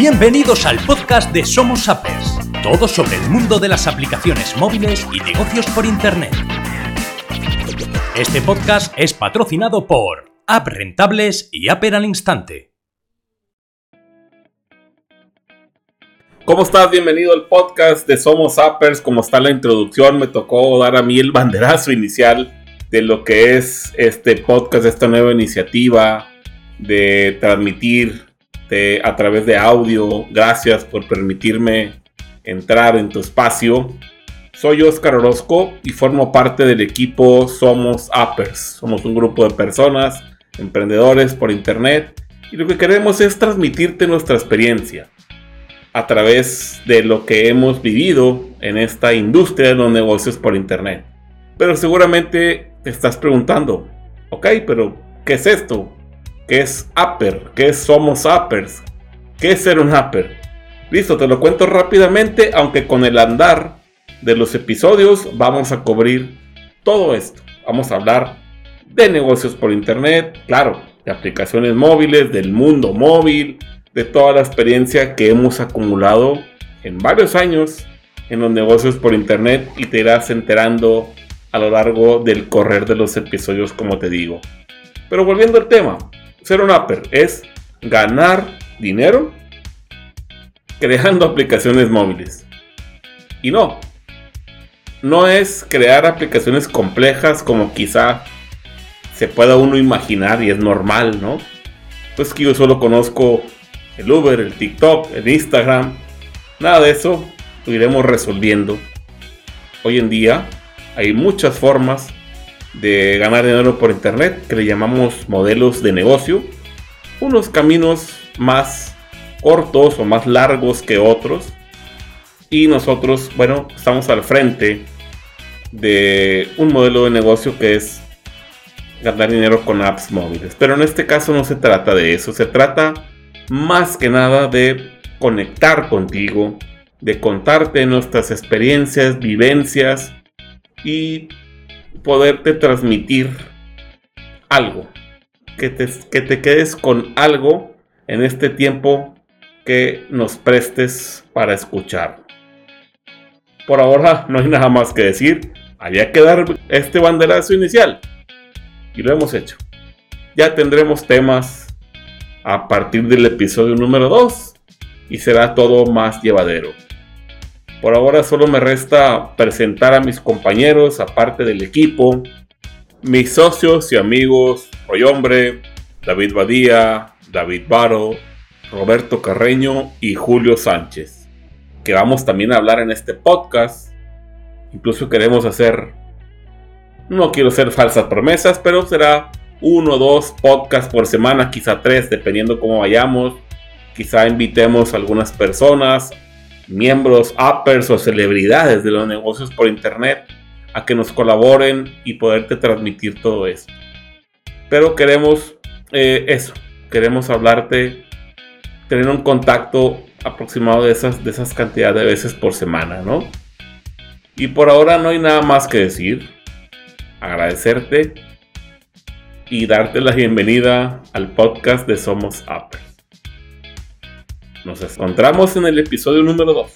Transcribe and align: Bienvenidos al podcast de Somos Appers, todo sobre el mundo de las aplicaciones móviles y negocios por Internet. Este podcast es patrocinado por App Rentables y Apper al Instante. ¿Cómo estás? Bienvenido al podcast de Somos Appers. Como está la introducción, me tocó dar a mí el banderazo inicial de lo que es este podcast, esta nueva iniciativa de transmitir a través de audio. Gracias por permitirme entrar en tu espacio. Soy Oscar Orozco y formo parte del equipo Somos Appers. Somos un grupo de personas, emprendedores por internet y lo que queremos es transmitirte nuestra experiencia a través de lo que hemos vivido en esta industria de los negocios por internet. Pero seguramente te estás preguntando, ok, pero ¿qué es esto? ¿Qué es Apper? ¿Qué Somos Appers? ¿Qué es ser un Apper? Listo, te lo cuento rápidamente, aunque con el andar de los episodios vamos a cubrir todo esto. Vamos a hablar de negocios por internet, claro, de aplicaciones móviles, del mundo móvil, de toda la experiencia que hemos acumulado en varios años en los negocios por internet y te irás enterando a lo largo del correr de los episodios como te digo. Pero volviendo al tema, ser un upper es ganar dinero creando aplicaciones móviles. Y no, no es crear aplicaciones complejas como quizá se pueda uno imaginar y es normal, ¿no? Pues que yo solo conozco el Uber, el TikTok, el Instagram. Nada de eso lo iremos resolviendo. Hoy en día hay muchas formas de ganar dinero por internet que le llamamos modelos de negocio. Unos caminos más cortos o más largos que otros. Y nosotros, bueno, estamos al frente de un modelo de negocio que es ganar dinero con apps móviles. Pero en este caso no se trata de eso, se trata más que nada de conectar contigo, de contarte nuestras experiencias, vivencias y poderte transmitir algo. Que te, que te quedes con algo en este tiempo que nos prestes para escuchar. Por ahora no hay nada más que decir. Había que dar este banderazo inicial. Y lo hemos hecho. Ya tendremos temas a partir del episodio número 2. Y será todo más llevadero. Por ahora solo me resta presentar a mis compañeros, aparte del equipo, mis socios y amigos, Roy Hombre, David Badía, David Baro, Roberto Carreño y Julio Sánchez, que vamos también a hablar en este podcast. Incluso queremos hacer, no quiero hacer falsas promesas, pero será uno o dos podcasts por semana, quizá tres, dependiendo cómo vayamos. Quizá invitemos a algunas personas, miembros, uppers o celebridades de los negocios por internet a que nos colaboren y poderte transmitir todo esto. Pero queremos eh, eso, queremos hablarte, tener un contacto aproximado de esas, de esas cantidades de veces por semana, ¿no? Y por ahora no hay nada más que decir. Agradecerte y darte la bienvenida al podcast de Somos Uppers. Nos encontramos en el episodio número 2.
Bienvenidos 0.00 0.64
al 0.64 0.78
podcast 0.86 1.30
de 1.30 1.44
Somos 1.44 1.86
Appers, 1.86 2.38
todo 2.62 2.88
sobre 2.88 3.16
el 3.16 3.28
mundo 3.28 3.58
de 3.58 3.68
las 3.68 3.86
aplicaciones 3.86 4.56
móviles 4.56 5.06
y 5.12 5.20
negocios 5.20 5.66
por 5.74 5.84
Internet. 5.84 6.32
Este 8.16 8.40
podcast 8.40 8.94
es 8.96 9.12
patrocinado 9.12 9.86
por 9.86 10.32
App 10.46 10.68
Rentables 10.68 11.50
y 11.52 11.68
Apper 11.68 11.96
al 11.96 12.06
Instante. 12.06 12.72
¿Cómo 16.46 16.62
estás? 16.62 16.90
Bienvenido 16.90 17.34
al 17.34 17.46
podcast 17.46 18.08
de 18.08 18.16
Somos 18.16 18.58
Appers. 18.58 19.02
Como 19.02 19.20
está 19.20 19.38
la 19.38 19.50
introducción, 19.50 20.18
me 20.18 20.28
tocó 20.28 20.78
dar 20.78 20.96
a 20.96 21.02
mí 21.02 21.18
el 21.18 21.30
banderazo 21.30 21.92
inicial 21.92 22.64
de 22.88 23.02
lo 23.02 23.22
que 23.22 23.58
es 23.58 23.92
este 23.98 24.38
podcast, 24.38 24.86
esta 24.86 25.08
nueva 25.08 25.30
iniciativa 25.30 26.26
de 26.78 27.36
transmitir 27.38 28.29
a 29.02 29.16
través 29.16 29.46
de 29.46 29.56
audio. 29.56 30.26
Gracias 30.30 30.84
por 30.84 31.08
permitirme 31.08 31.94
entrar 32.44 32.96
en 32.96 33.08
tu 33.08 33.20
espacio. 33.20 33.92
Soy 34.52 34.82
Oscar 34.82 35.16
Orozco 35.16 35.72
y 35.82 35.90
formo 35.90 36.30
parte 36.30 36.64
del 36.64 36.80
equipo 36.80 37.48
Somos 37.48 38.10
Appers. 38.12 38.58
Somos 38.78 39.04
un 39.04 39.14
grupo 39.14 39.42
de 39.48 39.54
personas, 39.54 40.22
emprendedores 40.58 41.34
por 41.34 41.50
internet 41.50 42.22
y 42.52 42.56
lo 42.56 42.66
que 42.66 42.76
queremos 42.76 43.20
es 43.20 43.38
transmitirte 43.38 44.06
nuestra 44.06 44.36
experiencia 44.36 45.08
a 45.92 46.06
través 46.06 46.80
de 46.86 47.02
lo 47.02 47.26
que 47.26 47.48
hemos 47.48 47.82
vivido 47.82 48.44
en 48.60 48.78
esta 48.78 49.14
industria 49.14 49.70
de 49.70 49.74
los 49.74 49.90
negocios 49.90 50.36
por 50.36 50.54
internet. 50.54 51.04
Pero 51.58 51.76
seguramente 51.76 52.72
te 52.84 52.90
estás 52.90 53.16
preguntando, 53.16 53.88
ok, 54.30 54.46
pero 54.66 54.96
¿qué 55.24 55.34
es 55.34 55.46
esto? 55.46 55.92
¿Qué 56.50 56.62
es 56.62 56.90
Apper? 56.96 57.52
¿Qué 57.54 57.72
Somos 57.72 58.26
Appers? 58.26 58.82
¿Qué 59.38 59.52
es 59.52 59.62
ser 59.62 59.78
un 59.78 59.94
Apper? 59.94 60.36
Listo, 60.90 61.16
te 61.16 61.28
lo 61.28 61.38
cuento 61.38 61.64
rápidamente, 61.64 62.50
aunque 62.52 62.88
con 62.88 63.04
el 63.04 63.18
andar 63.20 63.76
de 64.20 64.34
los 64.34 64.52
episodios 64.56 65.28
vamos 65.38 65.70
a 65.70 65.84
cubrir 65.84 66.36
todo 66.82 67.14
esto. 67.14 67.40
Vamos 67.64 67.92
a 67.92 67.94
hablar 67.94 68.38
de 68.84 69.08
negocios 69.08 69.54
por 69.54 69.70
internet, 69.70 70.40
claro, 70.48 70.82
de 71.04 71.12
aplicaciones 71.12 71.76
móviles, 71.76 72.32
del 72.32 72.50
mundo 72.50 72.94
móvil, 72.94 73.60
de 73.94 74.02
toda 74.02 74.32
la 74.32 74.40
experiencia 74.40 75.14
que 75.14 75.30
hemos 75.30 75.60
acumulado 75.60 76.40
en 76.82 76.98
varios 76.98 77.36
años 77.36 77.86
en 78.28 78.40
los 78.40 78.50
negocios 78.50 78.96
por 78.96 79.14
internet 79.14 79.70
y 79.76 79.86
te 79.86 80.00
irás 80.00 80.30
enterando 80.30 81.14
a 81.52 81.60
lo 81.60 81.70
largo 81.70 82.18
del 82.18 82.48
correr 82.48 82.86
de 82.86 82.96
los 82.96 83.16
episodios 83.16 83.72
como 83.72 84.00
te 84.00 84.10
digo. 84.10 84.40
Pero 85.08 85.24
volviendo 85.24 85.56
al 85.56 85.68
tema, 85.68 85.96
ser 86.42 86.60
un 86.60 86.70
upper 86.70 87.02
es 87.10 87.42
ganar 87.82 88.58
dinero 88.78 89.32
creando 90.78 91.26
aplicaciones 91.30 91.90
móviles. 91.90 92.46
Y 93.42 93.50
no, 93.50 93.78
no 95.02 95.26
es 95.26 95.64
crear 95.68 96.06
aplicaciones 96.06 96.68
complejas 96.68 97.42
como 97.42 97.72
quizá 97.72 98.24
se 99.14 99.28
pueda 99.28 99.56
uno 99.56 99.76
imaginar 99.76 100.42
y 100.42 100.50
es 100.50 100.58
normal, 100.58 101.20
¿no? 101.20 101.38
Pues 102.16 102.34
que 102.34 102.44
yo 102.44 102.54
solo 102.54 102.78
conozco 102.78 103.42
el 103.96 104.10
Uber, 104.10 104.40
el 104.40 104.52
TikTok, 104.52 105.14
el 105.14 105.28
Instagram. 105.28 105.94
Nada 106.58 106.80
de 106.80 106.90
eso 106.90 107.24
lo 107.66 107.72
iremos 107.72 108.04
resolviendo. 108.04 108.78
Hoy 109.82 109.98
en 109.98 110.10
día 110.10 110.46
hay 110.96 111.12
muchas 111.12 111.58
formas 111.58 112.08
de 112.74 113.18
ganar 113.18 113.44
dinero 113.44 113.78
por 113.78 113.90
internet 113.90 114.46
que 114.48 114.56
le 114.56 114.64
llamamos 114.64 115.28
modelos 115.28 115.82
de 115.82 115.92
negocio. 115.92 116.42
Unos 117.20 117.48
caminos 117.48 118.16
más 118.38 118.96
cortos 119.42 119.98
o 119.98 120.04
más 120.04 120.26
largos 120.26 120.82
que 120.82 120.98
otros. 120.98 121.52
Y 122.48 122.66
nosotros, 122.66 123.30
bueno, 123.36 123.68
estamos 123.74 124.08
al 124.08 124.22
frente 124.22 124.84
de 125.72 126.48
un 126.56 126.72
modelo 126.72 127.04
de 127.04 127.10
negocio 127.10 127.56
que 127.58 127.76
es 127.76 128.00
ganar 129.02 129.30
dinero 129.30 129.64
con 129.64 129.82
apps 129.82 130.10
móviles. 130.10 130.56
Pero 130.58 130.74
en 130.74 130.82
este 130.82 131.06
caso 131.06 131.32
no 131.32 131.44
se 131.44 131.56
trata 131.56 131.94
de 131.94 132.14
eso, 132.14 132.32
se 132.32 132.46
trata 132.46 132.94
más 133.48 133.96
que 133.96 134.08
nada 134.08 134.48
de 134.48 134.90
conectar 135.18 135.88
contigo, 135.88 136.58
de 137.00 137.20
contarte 137.20 137.86
nuestras 137.86 138.30
experiencias, 138.30 139.18
vivencias 139.18 140.12
y 140.84 141.28
poderte 142.02 142.54
transmitir 142.54 143.30
algo. 144.48 144.86
Que 145.56 145.68
te, 145.68 145.88
que 146.10 146.20
te 146.22 146.40
quedes 146.40 146.74
con 146.74 147.12
algo 147.16 147.76
en 148.06 148.22
este 148.22 148.48
tiempo 148.48 149.14
que 149.64 150.06
nos 150.10 150.36
prestes 150.36 151.24
para 151.32 151.54
escuchar. 151.54 152.24
Por 153.66 153.80
ahora 153.80 154.26
no 154.28 154.38
hay 154.38 154.48
nada 154.48 154.68
más 154.68 154.92
que 154.92 155.04
decir. 155.04 155.52
Había 155.78 156.12
que 156.12 156.20
dar 156.20 156.44
este 156.68 156.98
banderazo 156.98 157.54
inicial. 157.54 158.00
Y 158.94 159.02
lo 159.02 159.12
hemos 159.12 159.32
hecho. 159.32 159.56
Ya 160.36 160.54
tendremos 160.54 161.06
temas 161.06 161.66
a 162.42 162.68
partir 162.68 163.06
del 163.06 163.26
episodio 163.26 163.74
número 163.76 164.08
2. 164.08 164.54
Y 165.08 165.18
será 165.18 165.54
todo 165.54 165.86
más 165.86 166.22
llevadero. 166.22 166.70
Por 167.80 167.94
ahora 167.94 168.22
solo 168.22 168.46
me 168.46 168.60
resta 168.60 169.34
presentar 169.36 169.94
a 169.94 170.00
mis 170.00 170.20
compañeros, 170.20 171.00
aparte 171.00 171.44
del 171.44 171.62
equipo, 171.62 172.22
mis 173.00 173.32
socios 173.32 173.90
y 173.92 173.96
amigos, 173.96 174.68
Roy 174.86 175.02
Hombre, 175.02 175.62
David 176.04 176.34
Badía, 176.34 177.14
David 177.32 177.62
Baro, 177.68 178.10
Roberto 178.70 179.22
Carreño 179.22 179.92
y 179.98 180.14
Julio 180.14 180.58
Sánchez, 180.58 181.26
que 181.82 181.94
vamos 181.94 182.26
también 182.26 182.52
a 182.52 182.56
hablar 182.56 182.80
en 182.80 182.90
este 182.90 183.14
podcast. 183.14 183.92
Incluso 184.74 185.08
queremos 185.08 185.46
hacer, 185.46 185.94
no 187.08 187.32
quiero 187.32 187.48
hacer 187.48 187.70
falsas 187.70 188.04
promesas, 188.04 188.58
pero 188.58 188.86
será 188.86 189.32
uno 189.62 189.94
o 189.94 189.98
dos 189.98 190.34
podcasts 190.42 190.92
por 190.92 191.06
semana, 191.06 191.50
quizá 191.50 191.80
tres, 191.80 192.10
dependiendo 192.10 192.60
cómo 192.60 192.80
vayamos. 192.80 193.34
Quizá 193.96 194.28
invitemos 194.28 194.92
a 194.92 194.98
algunas 194.98 195.32
personas, 195.32 196.10
miembros, 196.70 197.34
uppers 197.38 197.90
o 197.90 197.98
celebridades 197.98 198.84
de 198.84 198.90
los 198.90 199.06
negocios 199.06 199.50
por 199.52 199.68
internet 199.68 200.24
a 200.72 200.84
que 200.84 200.94
nos 200.94 201.12
colaboren 201.12 201.92
y 202.04 202.14
poderte 202.14 202.56
transmitir 202.56 203.20
todo 203.20 203.46
esto. 203.46 203.72
Pero 204.68 204.94
queremos 204.94 205.56
eh, 205.92 206.24
eso, 206.28 206.54
queremos 206.90 207.28
hablarte, 207.30 208.04
tener 208.88 209.08
un 209.08 209.22
contacto 209.22 210.00
aproximado 210.24 210.84
de 210.84 210.92
esas, 210.92 211.24
de 211.24 211.30
esas 211.30 211.54
cantidades 211.54 212.02
de 212.02 212.04
veces 212.04 212.34
por 212.34 212.54
semana, 212.54 213.02
¿no? 213.02 213.28
Y 214.36 214.48
por 214.48 214.70
ahora 214.70 214.98
no 214.98 215.08
hay 215.10 215.18
nada 215.18 215.42
más 215.42 215.66
que 215.66 215.78
decir. 215.78 216.30
Agradecerte 217.20 218.14
y 219.50 219.66
darte 219.66 220.00
la 220.00 220.12
bienvenida 220.12 221.02
al 221.12 221.32
podcast 221.32 221.86
de 221.86 221.96
Somos 221.96 222.42
Uppers. 222.42 222.89
Nos 224.70 224.82
encontramos 224.82 225.56
en 225.56 225.66
el 225.66 225.80
episodio 225.80 226.22
número 226.22 226.52
2. 226.54 226.72